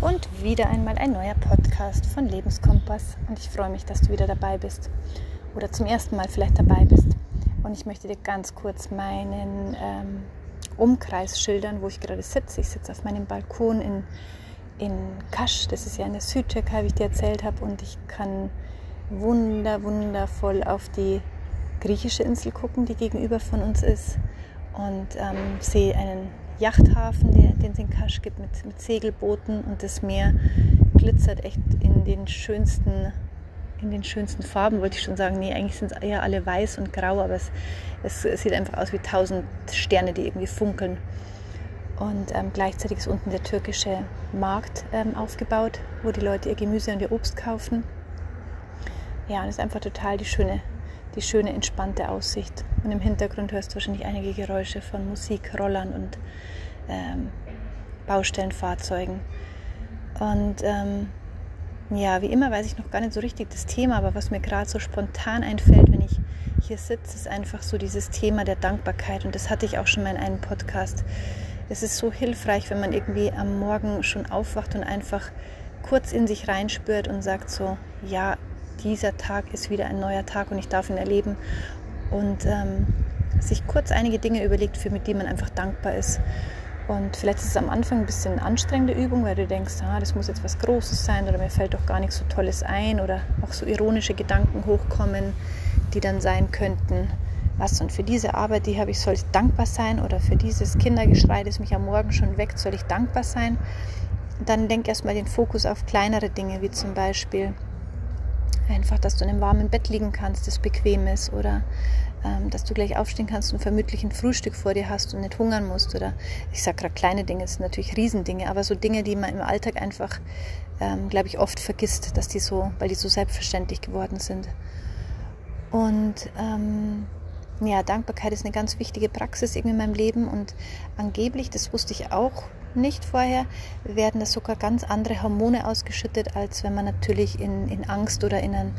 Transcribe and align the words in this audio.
und 0.00 0.42
wieder 0.42 0.68
einmal 0.68 0.98
ein 0.98 1.12
neuer 1.12 1.34
Podcast 1.34 2.06
von 2.06 2.26
Lebenskompass. 2.28 3.16
Und 3.28 3.38
ich 3.38 3.48
freue 3.48 3.70
mich, 3.70 3.84
dass 3.84 4.02
du 4.02 4.12
wieder 4.12 4.26
dabei 4.26 4.58
bist 4.58 4.90
oder 5.54 5.72
zum 5.72 5.86
ersten 5.86 6.16
Mal 6.16 6.28
vielleicht 6.28 6.58
dabei 6.58 6.84
bist. 6.84 7.08
Und 7.62 7.72
ich 7.72 7.86
möchte 7.86 8.06
dir 8.06 8.16
ganz 8.16 8.54
kurz 8.54 8.90
meinen 8.90 9.76
ähm, 9.80 10.22
Umkreis 10.76 11.40
schildern, 11.40 11.80
wo 11.80 11.88
ich 11.88 12.00
gerade 12.00 12.22
sitze. 12.22 12.60
Ich 12.60 12.68
sitze 12.68 12.92
auf 12.92 13.04
meinem 13.04 13.26
Balkon 13.26 13.80
in, 13.80 14.04
in 14.78 14.92
Kasch, 15.30 15.66
das 15.68 15.86
ist 15.86 15.96
ja 15.98 16.06
in 16.06 16.12
der 16.12 16.20
Südtürkei, 16.20 16.82
wie 16.82 16.88
ich 16.88 16.94
dir 16.94 17.04
erzählt 17.04 17.42
habe. 17.42 17.64
Und 17.64 17.82
ich 17.82 17.96
kann 18.06 18.50
wunder, 19.08 19.82
wundervoll 19.82 20.62
auf 20.62 20.88
die 20.90 21.20
griechische 21.80 22.22
Insel 22.22 22.52
gucken, 22.52 22.84
die 22.84 22.94
gegenüber 22.94 23.40
von 23.40 23.62
uns 23.62 23.82
ist. 23.82 24.18
Und 24.74 25.16
ähm, 25.16 25.56
sehe 25.60 25.96
einen 25.96 26.28
Yachthafen, 26.58 27.32
der, 27.32 27.52
den 27.52 27.72
es 27.72 27.78
in 27.78 27.90
Kasch 27.90 28.22
gibt, 28.22 28.38
mit, 28.38 28.64
mit 28.64 28.80
Segelbooten 28.80 29.62
und 29.62 29.82
das 29.82 30.02
Meer 30.02 30.34
glitzert 30.96 31.44
echt 31.44 31.60
in 31.80 32.04
den 32.04 32.26
schönsten 32.26 33.12
in 33.82 33.90
den 33.90 34.04
schönsten 34.04 34.42
Farben, 34.42 34.80
wollte 34.80 34.96
ich 34.96 35.02
schon 35.02 35.16
sagen. 35.16 35.38
Nee, 35.38 35.52
eigentlich 35.52 35.76
sind 35.76 35.92
es 35.92 35.98
eher 35.98 36.22
alle 36.22 36.44
weiß 36.46 36.78
und 36.78 36.92
grau, 36.92 37.20
aber 37.20 37.34
es, 37.34 37.50
es, 38.02 38.22
sieht 38.42 38.52
einfach 38.52 38.78
aus 38.78 38.92
wie 38.92 38.98
tausend 38.98 39.44
Sterne, 39.70 40.12
die 40.12 40.26
irgendwie 40.26 40.46
funkeln. 40.46 40.96
Und 41.98 42.34
ähm, 42.34 42.50
gleichzeitig 42.52 42.98
ist 42.98 43.06
unten 43.06 43.30
der 43.30 43.42
türkische 43.42 43.98
Markt 44.32 44.84
ähm, 44.92 45.14
aufgebaut, 45.14 45.80
wo 46.02 46.10
die 46.10 46.20
Leute 46.20 46.50
ihr 46.50 46.54
Gemüse 46.54 46.92
und 46.92 47.00
ihr 47.00 47.12
Obst 47.12 47.36
kaufen. 47.36 47.84
Ja, 49.28 49.42
und 49.42 49.48
es 49.48 49.56
ist 49.56 49.60
einfach 49.60 49.80
total 49.80 50.18
die 50.18 50.24
schöne, 50.24 50.60
die 51.16 51.22
schöne, 51.22 51.52
entspannte 51.52 52.08
Aussicht. 52.08 52.64
Und 52.84 52.92
im 52.92 53.00
Hintergrund 53.00 53.52
hörst 53.52 53.72
du 53.72 53.76
wahrscheinlich 53.76 54.04
einige 54.04 54.32
Geräusche 54.32 54.80
von 54.80 55.08
Musik, 55.08 55.58
Rollern 55.58 55.92
und 55.92 56.18
ähm, 56.88 57.30
Baustellenfahrzeugen. 58.06 59.20
Und 60.20 60.56
ähm, 60.62 61.08
ja, 61.90 62.20
wie 62.22 62.26
immer 62.26 62.50
weiß 62.50 62.66
ich 62.66 62.78
noch 62.78 62.90
gar 62.90 63.00
nicht 63.00 63.12
so 63.12 63.20
richtig 63.20 63.50
das 63.50 63.66
Thema, 63.66 63.96
aber 63.96 64.14
was 64.14 64.30
mir 64.30 64.40
gerade 64.40 64.68
so 64.68 64.78
spontan 64.78 65.42
einfällt, 65.42 65.90
wenn 65.90 66.02
ich 66.02 66.18
hier 66.62 66.78
sitze, 66.78 67.14
ist 67.14 67.28
einfach 67.28 67.62
so 67.62 67.78
dieses 67.78 68.10
Thema 68.10 68.44
der 68.44 68.56
Dankbarkeit. 68.56 69.24
Und 69.24 69.34
das 69.34 69.50
hatte 69.50 69.66
ich 69.66 69.78
auch 69.78 69.86
schon 69.86 70.02
mal 70.02 70.10
in 70.10 70.16
einem 70.16 70.40
Podcast. 70.40 71.04
Es 71.68 71.82
ist 71.82 71.96
so 71.96 72.12
hilfreich, 72.12 72.70
wenn 72.70 72.80
man 72.80 72.92
irgendwie 72.92 73.32
am 73.32 73.58
Morgen 73.58 74.02
schon 74.02 74.26
aufwacht 74.26 74.74
und 74.74 74.84
einfach 74.84 75.30
kurz 75.82 76.12
in 76.12 76.26
sich 76.26 76.48
reinspürt 76.48 77.08
und 77.08 77.22
sagt 77.22 77.50
so, 77.50 77.76
ja, 78.06 78.36
dieser 78.86 79.16
Tag 79.16 79.52
ist 79.52 79.70
wieder 79.70 79.86
ein 79.86 80.00
neuer 80.00 80.24
Tag 80.24 80.50
und 80.50 80.58
ich 80.58 80.68
darf 80.68 80.90
ihn 80.90 80.96
erleben. 80.96 81.36
Und 82.10 82.46
ähm, 82.46 82.86
sich 83.40 83.66
kurz 83.66 83.90
einige 83.90 84.18
Dinge 84.18 84.44
überlegt, 84.44 84.76
für 84.76 84.90
mit 84.90 85.06
denen 85.06 85.18
man 85.18 85.26
einfach 85.26 85.50
dankbar 85.50 85.94
ist. 85.94 86.20
Und 86.88 87.16
vielleicht 87.16 87.38
ist 87.38 87.48
es 87.48 87.56
am 87.56 87.68
Anfang 87.68 88.00
ein 88.00 88.06
bisschen 88.06 88.32
eine 88.32 88.42
anstrengende 88.42 88.92
Übung, 88.92 89.24
weil 89.24 89.34
du 89.34 89.46
denkst, 89.46 89.74
ah, 89.82 89.98
das 89.98 90.14
muss 90.14 90.28
jetzt 90.28 90.44
was 90.44 90.58
Großes 90.58 91.04
sein 91.04 91.28
oder 91.28 91.36
mir 91.36 91.50
fällt 91.50 91.74
doch 91.74 91.84
gar 91.84 91.98
nichts 91.98 92.18
so 92.18 92.24
Tolles 92.28 92.62
ein 92.62 93.00
oder 93.00 93.22
auch 93.42 93.52
so 93.52 93.66
ironische 93.66 94.14
Gedanken 94.14 94.64
hochkommen, 94.66 95.32
die 95.94 96.00
dann 96.00 96.20
sein 96.20 96.52
könnten, 96.52 97.08
was 97.58 97.80
und 97.80 97.90
für 97.90 98.02
diese 98.02 98.34
Arbeit, 98.34 98.66
die 98.66 98.78
habe 98.78 98.90
ich, 98.90 99.00
soll 99.00 99.14
ich 99.14 99.24
dankbar 99.32 99.66
sein 99.66 100.00
oder 100.00 100.20
für 100.20 100.36
dieses 100.36 100.78
Kindergeschrei, 100.78 101.42
das 101.42 101.58
mich 101.58 101.74
am 101.74 101.86
Morgen 101.86 102.12
schon 102.12 102.36
weckt, 102.36 102.58
soll 102.58 102.74
ich 102.74 102.82
dankbar 102.82 103.24
sein. 103.24 103.58
Dann 104.44 104.68
denk 104.68 104.86
erstmal 104.86 105.14
den 105.14 105.26
Fokus 105.26 105.64
auf 105.64 105.86
kleinere 105.86 106.28
Dinge, 106.28 106.60
wie 106.60 106.70
zum 106.70 106.92
Beispiel 106.92 107.54
einfach, 108.68 108.98
dass 108.98 109.16
du 109.16 109.24
in 109.24 109.30
einem 109.30 109.40
warmen 109.40 109.68
Bett 109.68 109.88
liegen 109.88 110.12
kannst, 110.12 110.46
das 110.46 110.58
bequem 110.58 111.06
ist 111.06 111.32
oder 111.32 111.62
ähm, 112.24 112.50
dass 112.50 112.64
du 112.64 112.74
gleich 112.74 112.96
aufstehen 112.96 113.26
kannst 113.26 113.52
und 113.52 113.60
vermutlich 113.60 114.02
ein 114.02 114.12
Frühstück 114.12 114.54
vor 114.54 114.74
dir 114.74 114.88
hast 114.88 115.14
und 115.14 115.20
nicht 115.20 115.38
hungern 115.38 115.66
musst. 115.66 115.94
Oder 115.94 116.14
ich 116.52 116.62
sage 116.62 116.76
gerade 116.76 116.94
kleine 116.94 117.24
Dinge, 117.24 117.42
das 117.42 117.54
sind 117.54 117.62
natürlich 117.62 117.96
Riesendinge, 117.96 118.48
aber 118.48 118.64
so 118.64 118.74
Dinge, 118.74 119.02
die 119.02 119.16
man 119.16 119.30
im 119.30 119.40
Alltag 119.40 119.80
einfach, 119.80 120.20
ähm, 120.80 121.08
glaube 121.08 121.28
ich, 121.28 121.38
oft 121.38 121.60
vergisst, 121.60 122.16
dass 122.16 122.28
die 122.28 122.40
so, 122.40 122.72
weil 122.78 122.88
die 122.88 122.94
so 122.94 123.08
selbstverständlich 123.08 123.80
geworden 123.80 124.18
sind. 124.18 124.48
Und 125.70 126.30
ähm, 126.38 127.06
ja, 127.60 127.82
Dankbarkeit 127.82 128.32
ist 128.32 128.44
eine 128.44 128.52
ganz 128.52 128.78
wichtige 128.78 129.08
Praxis 129.08 129.56
in 129.56 129.76
meinem 129.76 129.94
Leben 129.94 130.28
und 130.28 130.54
angeblich, 130.96 131.50
das 131.50 131.72
wusste 131.72 131.92
ich 131.92 132.12
auch 132.12 132.44
nicht 132.74 133.04
vorher, 133.04 133.46
werden 133.84 134.20
da 134.20 134.26
sogar 134.26 134.56
ganz 134.56 134.84
andere 134.84 135.22
Hormone 135.22 135.66
ausgeschüttet, 135.66 136.36
als 136.36 136.64
wenn 136.64 136.74
man 136.74 136.84
natürlich 136.84 137.40
in, 137.40 137.68
in 137.68 137.88
Angst 137.88 138.24
oder 138.24 138.40
in 138.40 138.54
einem 138.54 138.72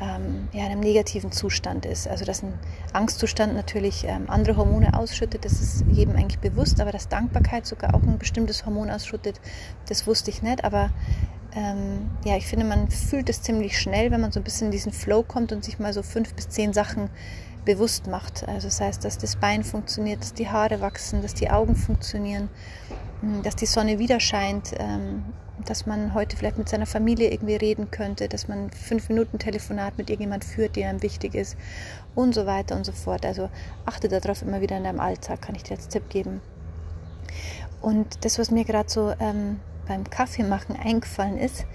ähm, 0.00 0.48
ja, 0.52 0.64
in 0.64 0.72
einem 0.72 0.80
negativen 0.80 1.30
Zustand 1.30 1.84
ist. 1.84 2.08
Also 2.08 2.24
dass 2.24 2.42
ein 2.42 2.54
Angstzustand 2.92 3.54
natürlich 3.54 4.04
ähm, 4.04 4.24
andere 4.28 4.56
Hormone 4.56 4.98
ausschüttet, 4.98 5.44
das 5.44 5.60
ist 5.60 5.84
jedem 5.90 6.16
eigentlich 6.16 6.38
bewusst, 6.38 6.80
aber 6.80 6.90
dass 6.90 7.08
Dankbarkeit 7.08 7.66
sogar 7.66 7.94
auch 7.94 8.02
ein 8.02 8.18
bestimmtes 8.18 8.64
Hormon 8.64 8.90
ausschüttet, 8.90 9.40
das 9.88 10.06
wusste 10.06 10.30
ich 10.30 10.42
nicht. 10.42 10.64
Aber 10.64 10.90
ähm, 11.54 12.10
ja, 12.24 12.36
ich 12.36 12.46
finde, 12.46 12.64
man 12.64 12.90
fühlt 12.90 13.28
es 13.28 13.42
ziemlich 13.42 13.78
schnell, 13.78 14.10
wenn 14.10 14.20
man 14.20 14.32
so 14.32 14.40
ein 14.40 14.44
bisschen 14.44 14.68
in 14.68 14.72
diesen 14.72 14.92
Flow 14.92 15.22
kommt 15.22 15.52
und 15.52 15.64
sich 15.64 15.78
mal 15.78 15.92
so 15.92 16.02
fünf 16.02 16.34
bis 16.34 16.48
zehn 16.48 16.72
Sachen 16.72 17.10
bewusst 17.64 18.06
macht. 18.06 18.48
Also 18.48 18.68
das 18.68 18.80
heißt, 18.80 19.04
dass 19.04 19.18
das 19.18 19.36
Bein 19.36 19.64
funktioniert, 19.64 20.22
dass 20.22 20.32
die 20.32 20.48
Haare 20.48 20.80
wachsen, 20.80 21.20
dass 21.22 21.34
die 21.34 21.50
Augen 21.50 21.76
funktionieren, 21.76 22.48
dass 23.42 23.56
die 23.56 23.66
Sonne 23.66 23.98
wieder 23.98 24.20
scheint, 24.20 24.72
ähm, 24.78 25.24
dass 25.66 25.86
man 25.86 26.14
heute 26.14 26.36
vielleicht 26.36 26.58
mit 26.58 26.68
seiner 26.68 26.86
Familie 26.86 27.30
irgendwie 27.30 27.56
reden 27.56 27.90
könnte, 27.90 28.28
dass 28.28 28.48
man 28.48 28.70
fünf 28.70 29.08
Minuten 29.08 29.38
Telefonat 29.38 29.98
mit 29.98 30.08
irgendjemand 30.08 30.44
führt, 30.44 30.76
der 30.76 30.88
einem 30.88 31.02
wichtig 31.02 31.34
ist 31.34 31.56
und 32.14 32.34
so 32.34 32.46
weiter 32.46 32.76
und 32.76 32.84
so 32.84 32.92
fort. 32.92 33.26
Also 33.26 33.50
achte 33.84 34.08
darauf 34.08 34.42
immer 34.42 34.60
wieder 34.60 34.76
in 34.76 34.84
deinem 34.84 35.00
Alltag, 35.00 35.42
kann 35.42 35.54
ich 35.54 35.62
dir 35.62 35.76
als 35.76 35.88
Tipp 35.88 36.08
geben. 36.08 36.40
Und 37.80 38.24
das, 38.24 38.38
was 38.38 38.50
mir 38.50 38.64
gerade 38.64 38.88
so 38.88 39.12
ähm, 39.20 39.60
beim 39.86 40.04
Kaffeemachen 40.08 40.76
eingefallen 40.76 41.38
ist, 41.38 41.66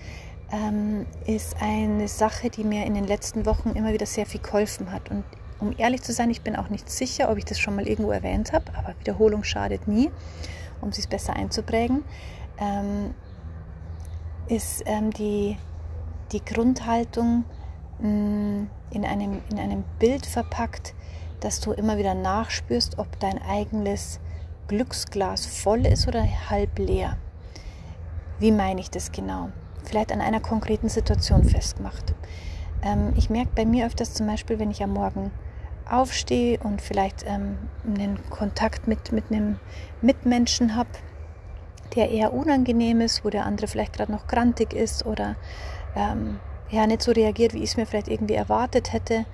ähm, 0.51 1.05
ist 1.25 1.55
eine 1.61 2.07
Sache, 2.07 2.49
die 2.49 2.63
mir 2.63 2.85
in 2.85 2.93
den 2.93 3.05
letzten 3.05 3.45
Wochen 3.45 3.71
immer 3.71 3.93
wieder 3.93 4.05
sehr 4.05 4.25
viel 4.25 4.41
geholfen 4.41 4.91
hat. 4.91 5.09
Und 5.09 5.23
um 5.59 5.73
ehrlich 5.77 6.01
zu 6.01 6.13
sein, 6.13 6.29
ich 6.29 6.41
bin 6.41 6.55
auch 6.55 6.69
nicht 6.69 6.89
sicher, 6.89 7.29
ob 7.31 7.37
ich 7.37 7.45
das 7.45 7.59
schon 7.59 7.75
mal 7.75 7.87
irgendwo 7.87 8.11
erwähnt 8.11 8.53
habe, 8.53 8.65
aber 8.75 8.93
Wiederholung 8.99 9.43
schadet 9.43 9.87
nie, 9.87 10.11
um 10.85 10.91
sich 10.91 11.09
besser 11.09 11.35
einzuprägen. 11.35 12.03
Ähm, 12.57 13.13
ist 14.47 14.83
ähm, 14.85 15.11
die, 15.11 15.57
die 16.31 16.43
Grundhaltung 16.45 17.43
mh, 17.99 18.07
mm, 18.07 18.69
in, 18.91 19.05
einem, 19.05 19.41
in 19.49 19.59
einem 19.59 19.83
Bild 19.99 20.25
verpackt, 20.25 20.93
dass 21.39 21.59
du 21.59 21.71
immer 21.71 21.97
wieder 21.97 22.13
nachspürst, 22.13 22.97
ob 22.99 23.19
dein 23.19 23.41
eigenes 23.41 24.19
Glücksglas 24.67 25.45
voll 25.45 25.85
ist 25.85 26.07
oder 26.07 26.23
halb 26.49 26.79
leer. 26.79 27.17
Wie 28.39 28.51
meine 28.51 28.81
ich 28.81 28.89
das 28.89 29.11
genau? 29.11 29.49
Vielleicht 29.83 30.11
an 30.11 30.21
einer 30.21 30.39
konkreten 30.39 30.89
Situation 30.89 31.43
festgemacht. 31.43 32.13
Ähm, 32.81 33.13
ich 33.15 33.29
merke 33.29 33.51
bei 33.55 33.65
mir 33.65 33.85
öfters 33.85 34.13
zum 34.13 34.27
Beispiel, 34.27 34.59
wenn 34.59 34.71
ich 34.71 34.83
am 34.83 34.93
Morgen 34.93 35.31
aufstehe 35.89 36.59
und 36.59 36.81
vielleicht 36.81 37.23
ähm, 37.25 37.57
einen 37.85 38.19
Kontakt 38.29 38.87
mit, 38.87 39.11
mit 39.11 39.25
einem 39.31 39.59
Mitmenschen 40.01 40.75
habe, 40.75 40.89
der 41.95 42.11
eher 42.11 42.33
unangenehm 42.33 43.01
ist, 43.01 43.23
wo 43.23 43.29
der 43.29 43.45
andere 43.45 43.67
vielleicht 43.67 43.93
gerade 43.93 44.11
noch 44.11 44.27
grantig 44.27 44.73
ist 44.73 45.05
oder 45.05 45.35
ähm, 45.95 46.39
ja 46.69 46.87
nicht 46.87 47.01
so 47.01 47.11
reagiert, 47.11 47.53
wie 47.53 47.59
ich 47.59 47.71
es 47.71 47.77
mir 47.77 47.85
vielleicht 47.85 48.07
irgendwie 48.07 48.33
erwartet 48.33 48.93
hätte, 48.93 49.25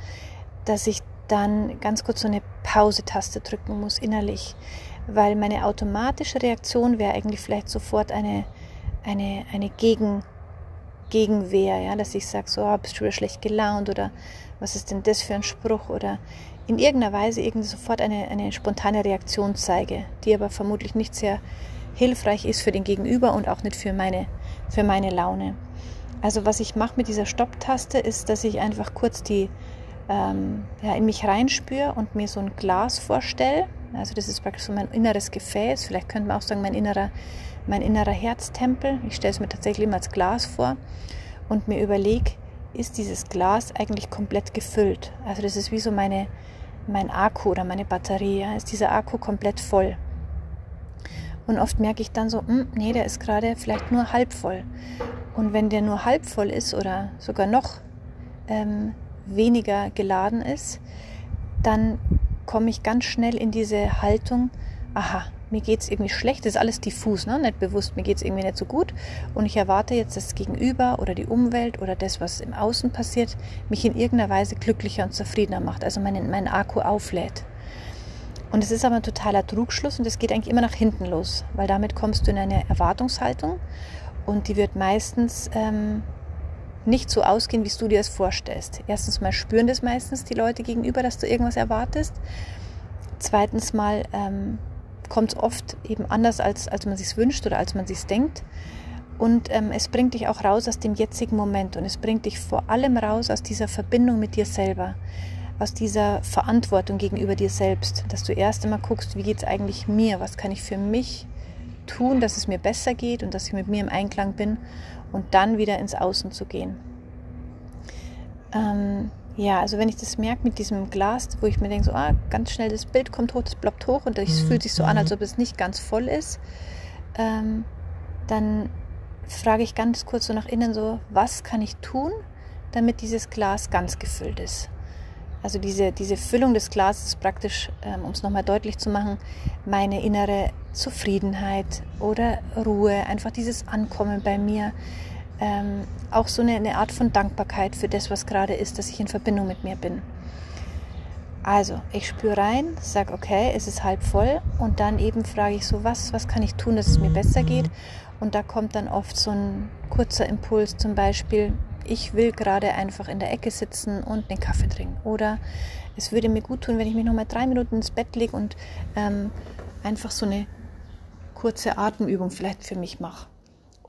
dass 0.65 0.87
ich 0.87 0.99
dann 1.27 1.79
ganz 1.79 2.03
kurz 2.03 2.21
so 2.21 2.27
eine 2.27 2.41
Pause-Taste 2.63 3.39
drücken 3.39 3.79
muss 3.79 3.97
innerlich, 3.97 4.55
weil 5.07 5.35
meine 5.35 5.65
automatische 5.65 6.41
Reaktion 6.41 6.99
wäre 6.99 7.13
eigentlich 7.13 7.39
vielleicht 7.39 7.69
sofort 7.69 8.11
eine, 8.11 8.43
eine, 9.03 9.45
eine 9.53 9.69
Gegen, 9.69 10.23
Gegenwehr, 11.11 11.79
ja, 11.79 11.95
dass 11.95 12.15
ich 12.15 12.25
sage, 12.25 12.49
so, 12.49 12.63
oh, 12.63 12.77
bist 12.77 12.95
du 12.95 13.01
wieder 13.01 13.11
schlecht 13.11 13.41
gelaunt 13.43 13.89
oder 13.89 14.09
was 14.59 14.75
ist 14.75 14.89
denn 14.89 15.03
das 15.03 15.21
für 15.21 15.35
ein 15.35 15.43
Spruch 15.43 15.89
oder 15.89 16.17
in 16.67 16.79
irgendeiner 16.79 17.13
Weise 17.13 17.41
irgendwie 17.41 17.67
sofort 17.67 18.01
eine, 18.01 18.27
eine 18.29 18.51
spontane 18.51 19.05
Reaktion 19.05 19.55
zeige, 19.55 20.05
die 20.23 20.33
aber 20.33 20.49
vermutlich 20.49 20.95
nicht 20.95 21.13
sehr 21.13 21.39
hilfreich 21.95 22.45
ist 22.45 22.61
für 22.61 22.71
den 22.71 22.83
Gegenüber 22.83 23.33
und 23.33 23.47
auch 23.47 23.61
nicht 23.61 23.75
für 23.75 23.93
meine, 23.93 24.25
für 24.69 24.83
meine 24.83 25.09
Laune. 25.09 25.55
Also 26.21 26.45
was 26.45 26.59
ich 26.59 26.75
mache 26.75 26.93
mit 26.95 27.07
dieser 27.07 27.25
Stopptaste 27.25 27.99
ist, 27.99 28.29
dass 28.29 28.43
ich 28.43 28.59
einfach 28.59 28.93
kurz 28.93 29.23
die 29.23 29.49
ähm, 30.09 30.65
ja, 30.81 30.95
in 30.95 31.05
mich 31.05 31.25
reinspüre 31.25 31.93
und 31.93 32.15
mir 32.15 32.27
so 32.27 32.39
ein 32.39 32.55
Glas 32.55 32.99
vorstelle. 32.99 33.67
Also 33.93 34.13
das 34.13 34.27
ist 34.27 34.41
praktisch 34.41 34.63
so 34.63 34.73
mein 34.73 34.89
inneres 34.91 35.31
Gefäß. 35.31 35.85
Vielleicht 35.85 36.09
könnte 36.09 36.27
man 36.27 36.37
auch 36.37 36.41
sagen 36.41 36.61
mein 36.61 36.73
innerer, 36.73 37.09
mein 37.67 37.81
innerer 37.81 38.11
Herztempel. 38.11 38.99
Ich 39.07 39.15
stelle 39.15 39.31
es 39.31 39.39
mir 39.39 39.49
tatsächlich 39.49 39.85
immer 39.85 39.97
als 39.97 40.11
Glas 40.11 40.45
vor 40.45 40.77
und 41.49 41.67
mir 41.67 41.81
überlege, 41.81 42.31
ist 42.73 42.97
dieses 42.97 43.25
Glas 43.25 43.73
eigentlich 43.75 44.09
komplett 44.09 44.53
gefüllt? 44.53 45.11
Also 45.25 45.41
das 45.41 45.55
ist 45.55 45.71
wie 45.71 45.79
so 45.79 45.91
meine, 45.91 46.27
mein 46.87 47.09
Akku 47.09 47.49
oder 47.49 47.63
meine 47.63 47.85
Batterie. 47.85 48.41
Ja? 48.41 48.55
Ist 48.55 48.71
dieser 48.71 48.91
Akku 48.91 49.17
komplett 49.17 49.59
voll? 49.59 49.97
Und 51.47 51.59
oft 51.59 51.79
merke 51.79 52.01
ich 52.01 52.11
dann 52.11 52.29
so, 52.29 52.45
hm, 52.45 52.67
nee, 52.75 52.93
der 52.93 53.05
ist 53.05 53.19
gerade 53.19 53.55
vielleicht 53.55 53.91
nur 53.91 54.13
halb 54.13 54.31
voll. 54.31 54.63
Und 55.35 55.53
wenn 55.53 55.69
der 55.69 55.81
nur 55.81 56.05
halb 56.05 56.25
voll 56.25 56.49
ist 56.49 56.73
oder 56.73 57.09
sogar 57.17 57.47
noch 57.47 57.81
ähm, 58.47 58.93
weniger 59.25 59.89
geladen 59.89 60.41
ist, 60.41 60.79
dann 61.63 61.99
komme 62.45 62.69
ich 62.69 62.83
ganz 62.83 63.05
schnell 63.05 63.35
in 63.35 63.51
diese 63.51 64.01
Haltung, 64.01 64.49
aha, 64.93 65.25
mir 65.51 65.61
geht 65.61 65.81
es 65.81 65.89
irgendwie 65.89 66.09
schlecht, 66.09 66.45
das 66.45 66.53
ist 66.55 66.57
alles 66.57 66.79
diffus, 66.79 67.25
ne? 67.25 67.39
nicht 67.39 67.59
bewusst, 67.59 67.95
mir 67.95 68.03
geht 68.03 68.17
es 68.17 68.23
irgendwie 68.23 68.43
nicht 68.43 68.57
so 68.57 68.65
gut 68.65 68.93
und 69.33 69.45
ich 69.45 69.57
erwarte 69.57 69.93
jetzt, 69.93 70.15
dass 70.15 70.25
das 70.25 70.35
Gegenüber 70.35 70.99
oder 70.99 71.13
die 71.13 71.25
Umwelt 71.25 71.81
oder 71.81 71.95
das, 71.95 72.21
was 72.21 72.41
im 72.41 72.53
Außen 72.53 72.91
passiert, 72.91 73.37
mich 73.69 73.85
in 73.85 73.95
irgendeiner 73.95 74.29
Weise 74.29 74.55
glücklicher 74.55 75.03
und 75.03 75.13
zufriedener 75.13 75.59
macht, 75.59 75.83
also 75.83 75.99
meinen 75.99 76.29
mein 76.29 76.47
Akku 76.47 76.79
auflädt. 76.79 77.43
Und 78.51 78.63
es 78.63 78.71
ist 78.71 78.83
aber 78.83 78.95
ein 78.95 79.03
totaler 79.03 79.47
Trugschluss 79.47 79.99
und 79.99 80.05
es 80.05 80.19
geht 80.19 80.31
eigentlich 80.31 80.51
immer 80.51 80.61
nach 80.61 80.73
hinten 80.73 81.05
los, 81.05 81.45
weil 81.53 81.67
damit 81.67 81.95
kommst 81.95 82.27
du 82.27 82.31
in 82.31 82.37
eine 82.37 82.67
Erwartungshaltung 82.69 83.59
und 84.25 84.47
die 84.49 84.57
wird 84.57 84.75
meistens 84.75 85.49
ähm, 85.53 86.03
nicht 86.85 87.09
so 87.09 87.23
ausgehen, 87.23 87.63
wie 87.63 87.69
du 87.69 87.87
dir 87.87 87.99
das 87.99 88.09
vorstellst. 88.09 88.81
Erstens 88.87 89.21
mal 89.21 89.31
spüren 89.31 89.67
das 89.67 89.81
meistens 89.81 90.23
die 90.23 90.33
Leute 90.33 90.63
gegenüber, 90.63 91.03
dass 91.03 91.17
du 91.17 91.27
irgendwas 91.27 91.55
erwartest. 91.55 92.13
Zweitens 93.19 93.73
mal 93.73 94.03
ähm, 94.13 94.57
kommt 95.11 95.33
es 95.33 95.37
oft 95.37 95.75
eben 95.83 96.05
anders, 96.05 96.39
als, 96.39 96.69
als 96.69 96.85
man 96.85 96.95
sich 96.95 97.17
wünscht 97.17 97.45
oder 97.45 97.57
als 97.57 97.75
man 97.75 97.85
sich 97.85 98.05
denkt. 98.05 98.43
Und 99.19 99.49
ähm, 99.51 99.71
es 99.73 99.89
bringt 99.89 100.13
dich 100.13 100.29
auch 100.29 100.45
raus 100.45 100.69
aus 100.69 100.79
dem 100.79 100.95
jetzigen 100.95 101.35
Moment 101.35 101.75
und 101.75 101.83
es 101.83 101.97
bringt 101.97 102.25
dich 102.25 102.39
vor 102.39 102.63
allem 102.67 102.95
raus 102.95 103.29
aus 103.29 103.43
dieser 103.43 103.67
Verbindung 103.67 104.19
mit 104.19 104.37
dir 104.37 104.45
selber, 104.45 104.95
aus 105.59 105.73
dieser 105.73 106.23
Verantwortung 106.23 106.97
gegenüber 106.97 107.35
dir 107.35 107.49
selbst, 107.49 108.05
dass 108.07 108.23
du 108.23 108.31
erst 108.31 108.63
einmal 108.63 108.79
guckst, 108.79 109.17
wie 109.17 109.23
geht 109.23 109.39
es 109.39 109.43
eigentlich 109.43 109.89
mir, 109.89 110.21
was 110.21 110.37
kann 110.37 110.51
ich 110.51 110.61
für 110.63 110.77
mich 110.77 111.27
tun, 111.87 112.21
dass 112.21 112.37
es 112.37 112.47
mir 112.47 112.57
besser 112.57 112.93
geht 112.93 113.21
und 113.21 113.33
dass 113.33 113.47
ich 113.47 113.53
mit 113.53 113.67
mir 113.67 113.81
im 113.81 113.89
Einklang 113.89 114.31
bin 114.31 114.57
und 115.11 115.25
dann 115.31 115.57
wieder 115.57 115.77
ins 115.77 115.93
Außen 115.93 116.31
zu 116.31 116.45
gehen. 116.45 116.77
Ähm, 118.53 119.11
ja, 119.37 119.61
also 119.61 119.77
wenn 119.77 119.89
ich 119.89 119.95
das 119.95 120.17
merke 120.17 120.43
mit 120.43 120.59
diesem 120.59 120.89
Glas, 120.89 121.29
wo 121.39 121.47
ich 121.47 121.59
mir 121.59 121.69
denke, 121.69 121.85
so, 121.85 121.91
ah, 121.93 122.13
ganz 122.29 122.51
schnell 122.51 122.69
das 122.69 122.85
Bild 122.85 123.11
kommt 123.11 123.33
hoch, 123.33 123.43
das 123.43 123.55
ploppt 123.55 123.87
hoch 123.87 124.05
und 124.05 124.17
es 124.17 124.43
mhm. 124.43 124.47
fühlt 124.47 124.63
sich 124.63 124.73
so 124.73 124.83
an, 124.83 124.97
als 124.97 125.09
mhm. 125.09 125.15
ob 125.15 125.21
es 125.21 125.37
nicht 125.37 125.57
ganz 125.57 125.79
voll 125.79 126.07
ist, 126.07 126.39
ähm, 127.17 127.63
dann 128.27 128.69
frage 129.27 129.63
ich 129.63 129.75
ganz 129.75 130.05
kurz 130.05 130.27
so 130.27 130.33
nach 130.33 130.47
innen 130.47 130.73
so, 130.73 130.99
was 131.09 131.43
kann 131.43 131.61
ich 131.61 131.75
tun, 131.77 132.11
damit 132.73 133.01
dieses 133.01 133.29
Glas 133.29 133.69
ganz 133.69 133.99
gefüllt 133.99 134.39
ist? 134.39 134.69
Also 135.43 135.57
diese, 135.57 135.91
diese 135.91 136.17
Füllung 136.17 136.53
des 136.53 136.69
Glases 136.69 137.07
ist 137.07 137.19
praktisch, 137.19 137.69
ähm, 137.81 138.05
um 138.05 138.11
es 138.11 138.21
nochmal 138.21 138.43
deutlich 138.43 138.77
zu 138.77 138.89
machen, 138.89 139.17
meine 139.65 140.03
innere 140.03 140.51
Zufriedenheit 140.71 141.81
oder 141.99 142.39
Ruhe, 142.55 143.07
einfach 143.07 143.31
dieses 143.31 143.67
Ankommen 143.67 144.21
bei 144.21 144.37
mir, 144.37 144.71
ähm, 145.41 145.87
auch 146.11 146.27
so 146.27 146.41
eine, 146.41 146.55
eine 146.55 146.77
Art 146.77 146.91
von 146.91 147.11
Dankbarkeit 147.11 147.75
für 147.75 147.89
das, 147.89 148.09
was 148.09 148.25
gerade 148.25 148.53
ist, 148.53 148.77
dass 148.77 148.89
ich 148.89 148.99
in 148.99 149.07
Verbindung 149.07 149.47
mit 149.47 149.63
mir 149.63 149.75
bin. 149.75 150.01
Also, 151.43 151.81
ich 151.91 152.07
spüre 152.07 152.37
rein, 152.37 152.77
sage, 152.79 153.11
okay, 153.13 153.51
es 153.55 153.67
ist 153.67 153.83
halb 153.83 154.03
voll 154.03 154.39
und 154.59 154.79
dann 154.79 154.99
eben 154.99 155.25
frage 155.25 155.55
ich 155.55 155.65
so, 155.65 155.83
was, 155.83 156.13
was 156.13 156.27
kann 156.27 156.43
ich 156.43 156.53
tun, 156.53 156.75
dass 156.75 156.87
es 156.87 156.99
mir 156.99 157.09
besser 157.09 157.41
geht? 157.41 157.69
Und 158.19 158.35
da 158.35 158.43
kommt 158.43 158.75
dann 158.75 158.87
oft 158.87 159.17
so 159.17 159.31
ein 159.31 159.69
kurzer 159.89 160.29
Impuls, 160.29 160.77
zum 160.77 160.93
Beispiel, 160.93 161.53
ich 161.83 162.13
will 162.13 162.31
gerade 162.31 162.75
einfach 162.75 163.07
in 163.07 163.17
der 163.17 163.31
Ecke 163.31 163.49
sitzen 163.49 164.03
und 164.03 164.29
einen 164.29 164.39
Kaffee 164.39 164.69
trinken. 164.69 164.97
Oder 165.03 165.39
es 165.97 166.11
würde 166.11 166.29
mir 166.29 166.43
gut 166.43 166.61
tun, 166.61 166.77
wenn 166.77 166.87
ich 166.87 166.93
mich 166.93 167.05
noch 167.05 167.13
mal 167.13 167.25
drei 167.25 167.47
Minuten 167.47 167.77
ins 167.77 167.89
Bett 167.89 168.15
lege 168.15 168.35
und 168.35 168.55
ähm, 168.95 169.31
einfach 169.81 170.11
so 170.11 170.27
eine 170.27 170.45
kurze 171.33 171.79
Atemübung 171.79 172.29
vielleicht 172.29 172.63
für 172.63 172.75
mich 172.75 172.99
mache. 172.99 173.30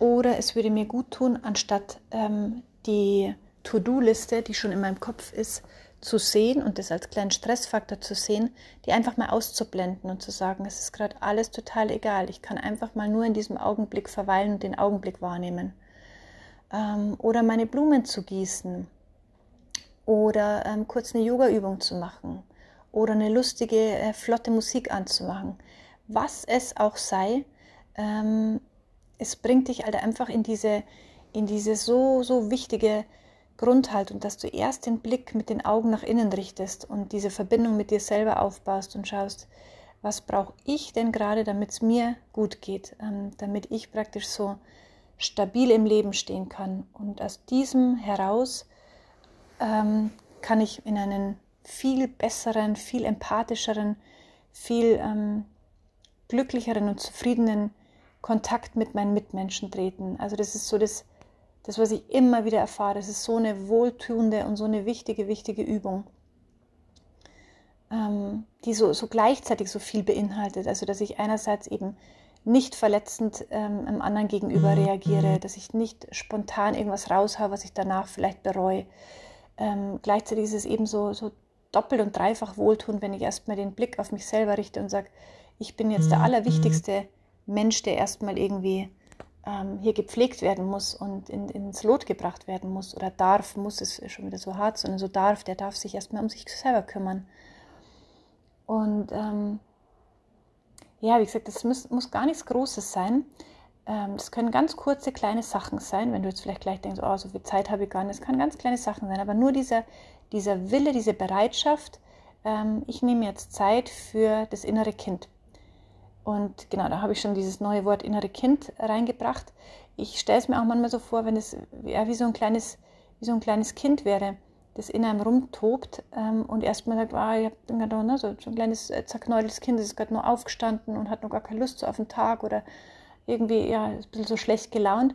Oder 0.03 0.37
es 0.37 0.57
würde 0.57 0.73
mir 0.73 0.87
gut 0.87 1.13
tun, 1.13 1.39
anstatt 1.43 2.01
ähm, 2.11 2.65
die 2.87 3.37
To-Do-Liste, 3.63 4.43
die 4.43 4.53
schon 4.53 4.73
in 4.73 4.81
meinem 4.81 4.99
Kopf 4.99 5.33
ist, 5.33 5.63
zu 6.01 6.19
sehen 6.19 6.61
und 6.61 6.79
das 6.81 6.91
als 6.91 7.09
kleinen 7.09 7.31
Stressfaktor 7.31 8.01
zu 8.01 8.17
sehen, 8.17 8.51
die 8.85 8.91
einfach 8.91 9.17
mal 9.17 9.31
auszublenden 9.31 10.11
und 10.11 10.21
zu 10.21 10.33
sagen, 10.33 10.67
es 10.67 10.81
ist 10.81 10.93
gerade 10.93 11.15
alles 11.21 11.53
total 11.53 11.89
egal. 11.93 12.29
Ich 12.31 12.43
kann 12.43 12.59
einfach 12.59 12.97
mal 12.97 13.09
nur 13.09 13.25
in 13.25 13.33
diesem 13.33 13.57
Augenblick 13.57 14.09
verweilen 14.09 14.55
und 14.55 14.65
den 14.65 14.77
Augenblick 14.77 15.23
wahrnehmen. 15.23 15.73
Ähm, 16.73 17.15
oder 17.19 17.45
meine 17.45 17.67
Blumen 17.67 18.05
zu 18.05 18.25
gießen. 18.25 18.89
Oder 20.05 20.67
ähm, 20.67 20.89
kurz 20.89 21.15
eine 21.15 21.23
Yoga-Übung 21.23 21.79
zu 21.79 21.95
machen. 21.95 22.43
Oder 22.91 23.13
eine 23.13 23.29
lustige, 23.29 23.77
äh, 23.77 24.13
flotte 24.15 24.51
Musik 24.51 24.93
anzumachen. 24.93 25.61
Was 26.09 26.45
es 26.45 26.77
auch 26.77 26.97
sei, 26.97 27.45
ähm, 27.95 28.61
es 29.19 29.37
bringt 29.37 29.69
dich 29.69 29.85
halt 29.85 29.97
einfach 29.97 30.29
in 30.29 30.43
diese, 30.43 30.83
in 31.33 31.47
diese 31.47 31.77
so, 31.77 32.23
so 32.23 32.51
wichtige 32.51 33.05
Grundhaltung, 33.57 34.19
dass 34.19 34.39
du 34.39 34.49
erst 34.49 34.87
den 34.87 35.01
Blick 35.01 35.35
mit 35.35 35.49
den 35.49 35.65
Augen 35.65 35.91
nach 35.91 36.03
innen 36.03 36.33
richtest 36.33 36.89
und 36.89 37.13
diese 37.13 37.31
Verbindung 37.31 37.77
mit 37.77 37.91
dir 37.91 38.01
selber 38.01 38.43
aufbaust 38.43 38.97
und 38.97 39.07
schaust, 39.07 39.47
was 40.03 40.21
brauche 40.21 40.53
ich 40.65 40.93
denn 40.93 41.13
gerade, 41.13 41.45
damit 41.45 41.71
es 41.71 41.81
mir 41.81 42.17
gut 42.33 42.61
geht, 42.61 42.97
ähm, 43.01 43.31
damit 43.39 43.71
ich 43.71 43.93
praktisch 43.93 44.27
so 44.27 44.57
stabil 45.17 45.71
im 45.71 45.87
Leben 45.87 46.13
stehen 46.13 46.49
kann. 46.49 46.87
Und 46.93 47.23
aus 47.23 47.45
diesem 47.45 47.97
heraus 47.97 48.67
ähm, 49.61 50.11
kann 50.41 50.61
ich 50.61 50.85
in 50.85 50.99
einen 50.99 51.39
viel 51.63 52.09
besseren, 52.09 52.75
viel 52.75 53.05
empathischeren, 53.05 53.97
viel 54.51 54.99
ähm, 55.01 55.45
glücklicheren 56.29 56.89
und 56.89 56.99
zufriedenen 56.99 57.71
Kontakt 58.23 58.77
mit 58.77 58.95
meinen 58.95 59.13
Mitmenschen 59.13 59.71
treten. 59.71 60.17
Also 60.19 60.37
das 60.37 60.55
ist 60.55 60.69
so 60.69 60.79
das, 60.79 61.05
das, 61.65 61.79
was 61.79 61.91
ich 61.91 62.09
immer 62.11 62.45
wieder 62.45 62.59
erfahre. 62.59 62.95
Das 62.95 63.09
ist 63.09 63.25
so 63.25 63.37
eine 63.37 63.69
wohltuende 63.69 64.47
und 64.47 64.57
so 64.57 64.65
eine 64.65 64.87
wichtige, 64.87 65.29
wichtige 65.29 65.63
Übung, 65.63 66.05
ähm, 67.91 68.45
die 68.65 68.75
so, 68.75 68.93
so 68.93 69.09
gleichzeitig 69.09 69.71
so 69.71 69.81
viel 69.81 70.05
beinhaltet. 70.05 70.69
Also 70.69 70.87
dass 70.87 71.01
ich 71.01 71.19
einerseits 71.19 71.67
eben 71.67 71.97
nicht 72.45 72.75
verletzend 72.75 73.45
ähm, 73.51 73.87
einem 73.87 74.03
anderen 74.03 74.29
gegenüber 74.29 74.75
mhm. 74.75 74.85
reagiere, 74.85 75.35
mhm. 75.35 75.41
dass 75.41 75.57
ich 75.57 75.75
nicht 75.75 76.07
spontan 76.13 76.75
irgendwas 76.75 77.11
raushaue, 77.11 77.51
was 77.51 77.65
ich 77.65 77.73
danach 77.73 78.07
vielleicht 78.07 78.43
bereue. 78.43 78.87
Ähm, 79.59 80.01
gleichzeitig 80.03 80.45
ist 80.45 80.55
es 80.55 80.65
eben 80.65 80.87
so, 80.87 81.13
so 81.13 81.33
doppelt 81.73 82.01
und 82.01 82.17
dreifach 82.17 82.57
wohltun, 82.57 83.03
wenn 83.03 83.15
ich 83.15 83.23
erstmal 83.23 83.57
den 83.57 83.73
Blick 83.73 83.99
auf 83.99 84.13
mich 84.13 84.27
selber 84.27 84.59
richte 84.59 84.81
und 84.81 84.91
sage, 84.91 85.09
ich 85.59 85.77
bin 85.77 85.91
jetzt 85.91 86.11
der 86.11 86.19
mhm. 86.19 86.25
allerwichtigste 86.25 87.07
Mensch, 87.47 87.83
der 87.83 87.97
erstmal 87.97 88.39
irgendwie 88.39 88.89
ähm, 89.47 89.79
hier 89.81 89.93
gepflegt 89.93 90.43
werden 90.43 90.65
muss 90.65 90.95
und 90.95 91.29
in, 91.29 91.49
ins 91.49 91.83
Lot 91.83 92.07
gebracht 92.07 92.47
werden 92.47 92.71
muss 92.71 92.97
oder 92.97 93.11
darf, 93.11 93.57
muss 93.57 93.81
es 93.81 94.01
schon 94.11 94.27
wieder 94.27 94.39
so 94.39 94.57
hart, 94.57 94.79
sondern 94.79 94.99
so 94.99 95.09
darf, 95.09 95.45
der 95.45 95.57
darf 95.57 95.77
sich 95.77 95.95
erstmal 95.95 96.23
um 96.23 96.29
sich 96.29 96.45
selber 96.49 96.83
kümmern. 96.83 97.27
Und 98.67 99.11
ähm, 99.13 99.59
ja, 101.01 101.19
wie 101.19 101.25
gesagt, 101.25 101.49
das 101.49 101.65
muss, 101.65 101.91
muss 101.91 102.11
gar 102.11 102.27
nichts 102.27 102.47
Großes 102.47 102.93
sein. 102.93 103.25
Ähm, 103.87 104.17
das 104.17 104.31
können 104.31 104.53
ganz 104.53 104.77
kurze, 104.77 105.11
kleine 105.11 105.43
Sachen 105.43 105.81
sein, 105.81 106.13
wenn 106.13 106.23
du 106.23 106.29
jetzt 106.29 106.43
vielleicht 106.43 106.61
gleich 106.61 106.81
denkst, 106.81 107.01
oh, 107.03 107.17
so 107.17 107.29
viel 107.29 107.43
Zeit 107.43 107.71
habe 107.71 107.85
ich 107.85 107.91
gar 107.91 108.05
nicht. 108.05 108.21
Das 108.21 108.25
kann 108.27 108.39
ganz 108.39 108.57
kleine 108.59 108.79
Sachen 108.79 109.09
sein, 109.09 109.21
aber 109.21 109.35
nur 109.35 109.51
dieser, 109.51 109.85
dieser 110.31 110.71
Wille, 110.71 110.93
diese 110.93 111.15
Bereitschaft, 111.15 111.99
ähm, 112.45 112.85
ich 112.87 113.03
nehme 113.03 113.27
jetzt 113.27 113.53
Zeit 113.53 113.89
für 113.89 114.47
das 114.51 114.63
innere 114.65 114.93
Kind. 114.93 115.29
Und 116.25 116.71
genau, 116.71 116.89
da 116.89 117.01
habe 117.01 117.13
ich 117.13 117.21
schon 117.21 117.35
dieses 117.35 117.61
neue 117.61 117.85
Wort 117.85 118.03
innere 118.03 118.29
Kind 118.29 118.73
reingebracht. 118.79 119.53
Ich 119.97 120.21
stelle 120.21 120.39
es 120.39 120.49
mir 120.49 120.61
auch 120.61 120.65
manchmal 120.65 120.91
so 120.91 120.99
vor, 120.99 121.25
wenn 121.25 121.37
es 121.37 121.57
wie, 121.83 122.15
so 122.15 122.25
ein 122.25 122.33
kleines, 122.33 122.79
wie 123.19 123.27
so 123.27 123.33
ein 123.33 123.41
kleines 123.41 123.75
Kind 123.75 124.05
wäre, 124.05 124.37
das 124.75 124.89
in 124.89 125.05
einem 125.05 125.21
rumtobt 125.21 126.03
ähm, 126.17 126.45
und 126.47 126.63
erstmal 126.63 126.97
sagt, 126.97 127.13
ah, 127.13 127.37
ich 127.37 127.47
habe 127.47 127.57
gerade 127.67 128.05
ne, 128.05 128.19
so, 128.19 128.29
ein 128.29 128.55
kleines 128.55 128.91
äh, 128.91 129.05
zerknäueltes 129.05 129.61
Kind, 129.61 129.79
das 129.79 129.87
ist 129.87 129.97
gerade 129.97 130.15
nur 130.15 130.27
aufgestanden 130.27 130.97
und 130.97 131.11
hat 131.11 131.23
noch 131.23 131.31
gar 131.31 131.43
keine 131.43 131.61
Lust 131.61 131.81
so 131.81 131.87
auf 131.87 131.97
den 131.97 132.09
Tag 132.09 132.43
oder 132.43 132.63
irgendwie 133.27 133.69
ja, 133.69 133.93
ist 133.93 134.07
ein 134.07 134.11
bisschen 134.11 134.27
so 134.27 134.37
schlecht 134.37 134.73
gelaunt, 134.73 135.15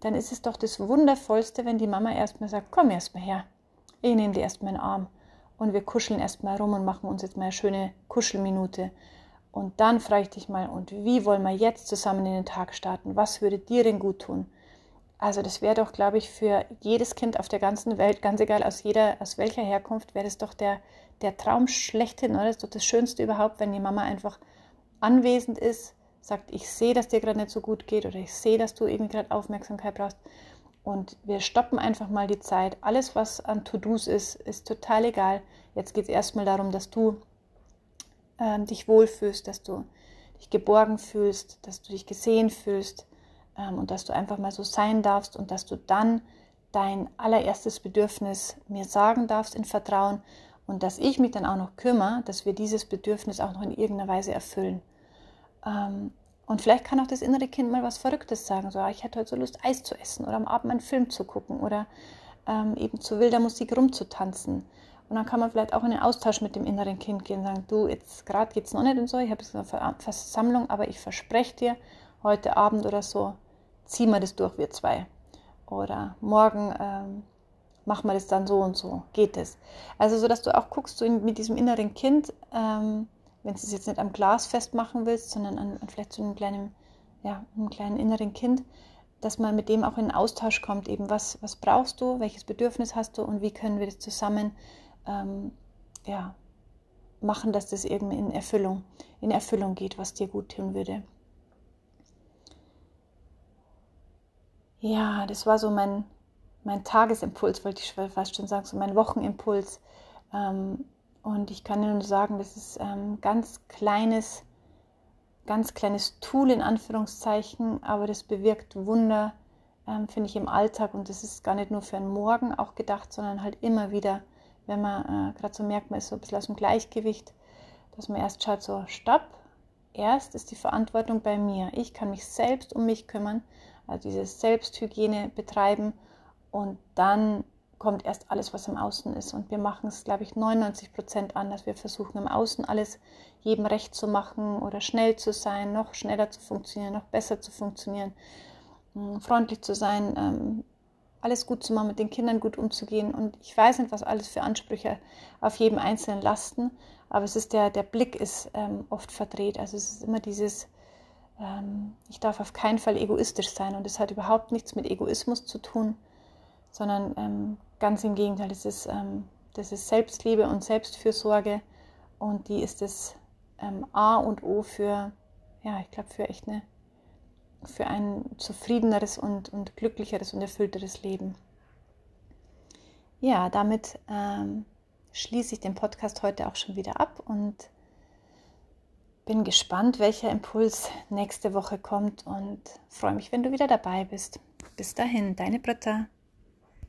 dann 0.00 0.14
ist 0.14 0.30
es 0.30 0.42
doch 0.42 0.56
das 0.56 0.78
Wundervollste, 0.78 1.64
wenn 1.64 1.78
die 1.78 1.86
Mama 1.86 2.12
erstmal 2.12 2.48
sagt, 2.48 2.70
komm 2.70 2.90
erstmal 2.90 3.22
her, 3.22 3.44
ich 4.02 4.14
nehme 4.14 4.34
dir 4.34 4.42
erstmal 4.42 4.74
einen 4.74 4.80
Arm 4.80 5.06
und 5.56 5.72
wir 5.72 5.82
kuscheln 5.82 6.20
erstmal 6.20 6.56
rum 6.56 6.74
und 6.74 6.84
machen 6.84 7.08
uns 7.08 7.22
jetzt 7.22 7.36
mal 7.36 7.44
eine 7.44 7.52
schöne 7.52 7.92
Kuschelminute. 8.08 8.90
Und 9.52 9.80
dann 9.80 10.00
frage 10.00 10.22
ich 10.22 10.30
dich 10.30 10.48
mal, 10.48 10.68
und 10.68 10.92
wie 10.92 11.24
wollen 11.24 11.42
wir 11.42 11.52
jetzt 11.52 11.88
zusammen 11.88 12.26
in 12.26 12.32
den 12.32 12.44
Tag 12.44 12.74
starten? 12.74 13.16
Was 13.16 13.42
würde 13.42 13.58
dir 13.58 13.82
denn 13.82 13.98
gut 13.98 14.20
tun? 14.20 14.46
Also 15.18 15.42
das 15.42 15.62
wäre 15.62 15.74
doch, 15.74 15.92
glaube 15.92 16.18
ich, 16.18 16.30
für 16.30 16.64
jedes 16.80 17.16
Kind 17.16 17.40
auf 17.40 17.48
der 17.48 17.58
ganzen 17.58 17.98
Welt, 17.98 18.22
ganz 18.22 18.40
egal 18.40 18.62
aus 18.62 18.84
jeder, 18.84 19.16
aus 19.20 19.36
welcher 19.36 19.62
Herkunft, 19.62 20.14
wäre 20.14 20.24
das 20.24 20.38
doch 20.38 20.54
der, 20.54 20.80
der 21.22 21.36
Traum 21.36 21.66
schlechthin, 21.66 22.32
oder? 22.32 22.44
Das 22.44 22.56
ist 22.56 22.62
doch 22.62 22.70
das 22.70 22.84
Schönste 22.84 23.24
überhaupt, 23.24 23.58
wenn 23.58 23.72
die 23.72 23.80
Mama 23.80 24.02
einfach 24.02 24.38
anwesend 25.00 25.58
ist, 25.58 25.94
sagt, 26.20 26.52
ich 26.52 26.70
sehe, 26.70 26.94
dass 26.94 27.08
dir 27.08 27.20
gerade 27.20 27.38
nicht 27.38 27.50
so 27.50 27.60
gut 27.60 27.86
geht 27.86 28.06
oder 28.06 28.16
ich 28.16 28.32
sehe, 28.32 28.58
dass 28.58 28.74
du 28.74 28.86
irgendwie 28.86 29.12
gerade 29.12 29.30
Aufmerksamkeit 29.30 29.94
brauchst. 29.94 30.18
Und 30.84 31.16
wir 31.24 31.40
stoppen 31.40 31.78
einfach 31.78 32.08
mal 32.08 32.26
die 32.28 32.38
Zeit. 32.38 32.76
Alles, 32.80 33.16
was 33.16 33.44
an 33.44 33.64
To-Dos 33.64 34.06
ist, 34.06 34.36
ist 34.36 34.66
total 34.68 35.06
egal. 35.06 35.42
Jetzt 35.74 35.94
geht 35.94 36.04
es 36.04 36.08
erstmal 36.08 36.44
darum, 36.44 36.70
dass 36.70 36.90
du 36.90 37.20
ähm, 38.38 38.66
dich 38.66 38.88
wohlfühlst, 38.88 39.46
dass 39.46 39.62
du 39.62 39.84
dich 40.38 40.50
geborgen 40.50 40.98
fühlst, 40.98 41.58
dass 41.62 41.82
du 41.82 41.92
dich 41.92 42.06
gesehen 42.06 42.50
fühlst 42.50 43.06
ähm, 43.56 43.78
und 43.78 43.90
dass 43.90 44.04
du 44.04 44.12
einfach 44.12 44.38
mal 44.38 44.52
so 44.52 44.62
sein 44.62 45.02
darfst 45.02 45.36
und 45.36 45.50
dass 45.50 45.66
du 45.66 45.76
dann 45.76 46.22
dein 46.72 47.08
allererstes 47.16 47.80
Bedürfnis 47.80 48.56
mir 48.68 48.84
sagen 48.84 49.26
darfst 49.26 49.54
in 49.54 49.64
Vertrauen 49.64 50.22
und 50.66 50.82
dass 50.82 50.98
ich 50.98 51.18
mich 51.18 51.32
dann 51.32 51.46
auch 51.46 51.56
noch 51.56 51.76
kümmere, 51.76 52.22
dass 52.26 52.44
wir 52.44 52.52
dieses 52.52 52.84
Bedürfnis 52.84 53.40
auch 53.40 53.52
noch 53.52 53.62
in 53.62 53.72
irgendeiner 53.72 54.12
Weise 54.12 54.32
erfüllen. 54.32 54.82
Ähm, 55.64 56.12
und 56.46 56.62
vielleicht 56.62 56.84
kann 56.84 57.00
auch 57.00 57.06
das 57.06 57.20
innere 57.20 57.48
Kind 57.48 57.70
mal 57.70 57.82
was 57.82 57.98
Verrücktes 57.98 58.46
sagen. 58.46 58.70
So, 58.70 58.78
ah, 58.78 58.90
ich 58.90 59.04
hätte 59.04 59.18
heute 59.18 59.30
so 59.30 59.36
Lust, 59.36 59.58
Eis 59.62 59.82
zu 59.82 59.94
essen 59.98 60.24
oder 60.24 60.36
am 60.36 60.46
Abend 60.46 60.70
einen 60.70 60.80
Film 60.80 61.10
zu 61.10 61.24
gucken 61.24 61.60
oder 61.60 61.86
ähm, 62.46 62.74
eben 62.76 63.00
zu 63.00 63.18
wilder 63.18 63.40
Musik 63.40 63.76
rumzutanzen. 63.76 64.64
Und 65.08 65.16
dann 65.16 65.24
kann 65.24 65.40
man 65.40 65.50
vielleicht 65.50 65.72
auch 65.72 65.84
in 65.84 65.90
den 65.90 66.00
Austausch 66.00 66.42
mit 66.42 66.54
dem 66.54 66.66
inneren 66.66 66.98
Kind 66.98 67.24
gehen 67.24 67.40
und 67.40 67.46
sagen, 67.46 67.64
du, 67.68 67.88
jetzt 67.88 68.26
gerade 68.26 68.52
geht 68.52 68.66
es 68.66 68.74
noch 68.74 68.82
nicht 68.82 68.98
und 68.98 69.08
so, 69.08 69.18
ich 69.18 69.30
habe 69.30 69.42
jetzt 69.42 69.54
eine 69.54 69.64
Versammlung, 69.98 70.68
aber 70.68 70.88
ich 70.88 71.00
verspreche 71.00 71.56
dir, 71.56 71.76
heute 72.22 72.56
Abend 72.56 72.84
oder 72.84 73.02
so, 73.02 73.34
ziehen 73.84 74.10
wir 74.10 74.20
das 74.20 74.34
durch, 74.36 74.58
wir 74.58 74.70
zwei. 74.70 75.06
Oder 75.66 76.16
morgen 76.20 76.74
ähm, 76.78 77.22
machen 77.84 78.08
wir 78.08 78.14
das 78.14 78.26
dann 78.26 78.46
so 78.46 78.60
und 78.60 78.76
so, 78.76 79.02
geht 79.12 79.36
es. 79.36 79.58
Also 79.98 80.18
so, 80.18 80.28
dass 80.28 80.42
du 80.42 80.54
auch 80.54 80.70
guckst, 80.70 80.98
so 80.98 81.08
mit 81.08 81.38
diesem 81.38 81.56
inneren 81.56 81.94
Kind, 81.94 82.32
ähm, 82.52 83.08
wenn 83.42 83.54
du 83.54 83.60
es 83.60 83.72
jetzt 83.72 83.86
nicht 83.86 83.98
am 83.98 84.12
Glas 84.12 84.46
festmachen 84.46 85.06
willst, 85.06 85.30
sondern 85.30 85.58
an, 85.58 85.78
an 85.80 85.88
vielleicht 85.88 86.12
so 86.12 86.22
einem 86.22 86.34
kleinen, 86.34 86.74
ja, 87.22 87.44
einem 87.56 87.70
kleinen 87.70 87.98
inneren 87.98 88.32
Kind, 88.32 88.62
dass 89.20 89.38
man 89.38 89.56
mit 89.56 89.68
dem 89.68 89.84
auch 89.84 89.98
in 89.98 90.10
Austausch 90.10 90.62
kommt, 90.62 90.88
eben 90.88 91.10
was, 91.10 91.38
was 91.40 91.56
brauchst 91.56 92.00
du, 92.00 92.20
welches 92.20 92.44
Bedürfnis 92.44 92.94
hast 92.94 93.18
du? 93.18 93.22
Und 93.22 93.40
wie 93.40 93.50
können 93.50 93.78
wir 93.80 93.86
das 93.86 93.98
zusammen 93.98 94.52
ähm, 95.08 95.50
ja, 96.04 96.34
machen, 97.20 97.52
dass 97.52 97.68
das 97.70 97.84
irgendwie 97.84 98.18
in 98.18 98.30
Erfüllung, 98.30 98.84
in 99.20 99.30
Erfüllung 99.30 99.74
geht, 99.74 99.98
was 99.98 100.14
dir 100.14 100.28
gut 100.28 100.50
tun 100.50 100.74
würde. 100.74 101.02
Ja, 104.80 105.26
das 105.26 105.44
war 105.44 105.58
so 105.58 105.70
mein, 105.70 106.04
mein 106.62 106.84
Tagesimpuls, 106.84 107.64
wollte 107.64 107.82
ich 107.82 107.92
fast 108.12 108.36
schon 108.36 108.46
sagen, 108.46 108.64
so 108.64 108.76
mein 108.76 108.94
Wochenimpuls. 108.94 109.80
Ähm, 110.32 110.84
und 111.22 111.50
ich 111.50 111.64
kann 111.64 111.80
nur 111.80 112.00
sagen, 112.02 112.38
das 112.38 112.56
ist 112.56 112.78
ähm, 112.80 113.20
ganz 113.20 113.66
kleines, 113.66 114.44
ganz 115.46 115.74
kleines 115.74 116.20
Tool 116.20 116.50
in 116.50 116.62
Anführungszeichen, 116.62 117.82
aber 117.82 118.06
das 118.06 118.22
bewirkt 118.22 118.76
Wunder, 118.76 119.32
ähm, 119.88 120.06
finde 120.06 120.28
ich, 120.28 120.36
im 120.36 120.48
Alltag. 120.48 120.94
Und 120.94 121.08
das 121.08 121.24
ist 121.24 121.42
gar 121.42 121.56
nicht 121.56 121.72
nur 121.72 121.82
für 121.82 121.96
einen 121.96 122.08
Morgen 122.08 122.54
auch 122.54 122.76
gedacht, 122.76 123.12
sondern 123.12 123.42
halt 123.42 123.58
immer 123.62 123.90
wieder, 123.90 124.22
wenn 124.68 124.80
man 124.80 125.02
äh, 125.02 125.38
gerade 125.38 125.54
so 125.54 125.62
merkt, 125.62 125.90
man 125.90 125.98
ist 125.98 126.08
so 126.08 126.16
ein 126.16 126.20
bisschen 126.20 126.38
aus 126.38 126.46
dem 126.46 126.56
Gleichgewicht, 126.56 127.32
dass 127.96 128.08
man 128.08 128.20
erst 128.20 128.44
schaut, 128.44 128.62
so 128.62 128.84
stopp, 128.86 129.22
erst 129.92 130.34
ist 130.34 130.50
die 130.50 130.56
Verantwortung 130.56 131.20
bei 131.20 131.36
mir. 131.36 131.70
Ich 131.72 131.94
kann 131.94 132.10
mich 132.10 132.24
selbst 132.26 132.74
um 132.74 132.86
mich 132.86 133.08
kümmern, 133.08 133.42
also 133.86 134.08
diese 134.08 134.24
Selbsthygiene 134.24 135.30
betreiben 135.34 135.92
und 136.50 136.78
dann 136.94 137.44
kommt 137.78 138.04
erst 138.04 138.30
alles, 138.30 138.52
was 138.52 138.68
im 138.68 138.76
Außen 138.76 139.14
ist. 139.14 139.32
Und 139.32 139.50
wir 139.50 139.58
machen 139.58 139.86
es, 139.88 140.04
glaube 140.04 140.24
ich, 140.24 140.34
99 140.34 140.92
Prozent 140.92 141.36
anders. 141.36 141.64
Wir 141.64 141.74
versuchen 141.74 142.18
im 142.18 142.28
Außen 142.28 142.64
alles 142.64 142.98
jedem 143.42 143.66
recht 143.66 143.94
zu 143.94 144.08
machen 144.08 144.58
oder 144.58 144.80
schnell 144.80 145.16
zu 145.16 145.32
sein, 145.32 145.72
noch 145.72 145.94
schneller 145.94 146.30
zu 146.30 146.40
funktionieren, 146.40 146.92
noch 146.92 147.04
besser 147.04 147.40
zu 147.40 147.50
funktionieren, 147.50 148.12
hm, 148.94 149.20
freundlich 149.20 149.62
zu 149.62 149.74
sein, 149.74 150.14
ähm, 150.16 150.64
alles 151.20 151.46
gut 151.46 151.62
zu 151.64 151.72
machen, 151.72 151.88
mit 151.88 151.98
den 151.98 152.10
Kindern 152.10 152.40
gut 152.40 152.58
umzugehen. 152.58 153.14
Und 153.14 153.36
ich 153.42 153.56
weiß 153.56 153.78
nicht, 153.78 153.92
was 153.92 154.02
alles 154.02 154.28
für 154.28 154.42
Ansprüche 154.42 154.98
auf 155.40 155.56
jedem 155.56 155.78
Einzelnen 155.78 156.22
lasten, 156.22 156.70
aber 157.10 157.24
es 157.24 157.36
ist 157.36 157.52
der, 157.52 157.70
der 157.70 157.82
Blick 157.82 158.16
ist 158.16 158.50
ähm, 158.54 158.86
oft 158.90 159.10
verdreht. 159.10 159.58
Also 159.58 159.76
es 159.76 159.92
ist 159.92 160.04
immer 160.04 160.20
dieses, 160.20 160.68
ähm, 161.40 161.94
ich 162.08 162.20
darf 162.20 162.40
auf 162.40 162.52
keinen 162.52 162.78
Fall 162.78 162.96
egoistisch 162.96 163.50
sein. 163.50 163.74
Und 163.74 163.86
es 163.86 163.98
hat 163.98 164.10
überhaupt 164.10 164.52
nichts 164.52 164.74
mit 164.74 164.84
Egoismus 164.84 165.46
zu 165.46 165.58
tun, 165.58 165.96
sondern 166.70 167.14
ähm, 167.16 167.56
Ganz 167.78 168.02
im 168.02 168.16
Gegenteil, 168.16 168.48
das 168.48 168.64
ist, 168.64 168.86
ähm, 168.86 169.28
das 169.54 169.70
ist 169.70 169.86
Selbstliebe 169.88 170.48
und 170.48 170.64
Selbstfürsorge 170.64 171.60
und 172.18 172.48
die 172.48 172.62
ist 172.62 172.82
das 172.82 173.14
ähm, 173.60 173.86
A 173.92 174.16
und 174.16 174.42
O 174.42 174.62
für, 174.62 175.12
ja, 175.62 175.78
ich 175.80 175.90
glaube, 175.92 176.08
für 176.08 176.28
echt 176.28 176.48
eine, 176.48 176.62
für 177.64 177.86
ein 177.86 178.24
zufriedeneres 178.38 179.18
und, 179.18 179.48
und 179.52 179.76
glücklicheres 179.76 180.32
und 180.32 180.40
erfüllteres 180.40 181.02
Leben. 181.02 181.34
Ja, 183.20 183.48
damit 183.50 183.98
ähm, 184.08 184.64
schließe 185.12 185.54
ich 185.54 185.60
den 185.60 185.74
Podcast 185.74 186.22
heute 186.22 186.46
auch 186.46 186.56
schon 186.56 186.76
wieder 186.76 187.00
ab 187.00 187.22
und 187.26 187.56
bin 189.26 189.44
gespannt, 189.44 189.98
welcher 189.98 190.30
Impuls 190.30 190.88
nächste 191.10 191.52
Woche 191.52 191.78
kommt 191.78 192.26
und 192.26 192.60
freue 192.88 193.14
mich, 193.14 193.30
wenn 193.32 193.42
du 193.42 193.52
wieder 193.52 193.66
dabei 193.66 194.04
bist. 194.04 194.40
Bis 194.76 194.94
dahin, 194.94 195.36
deine 195.36 195.58
Britta. 195.58 196.06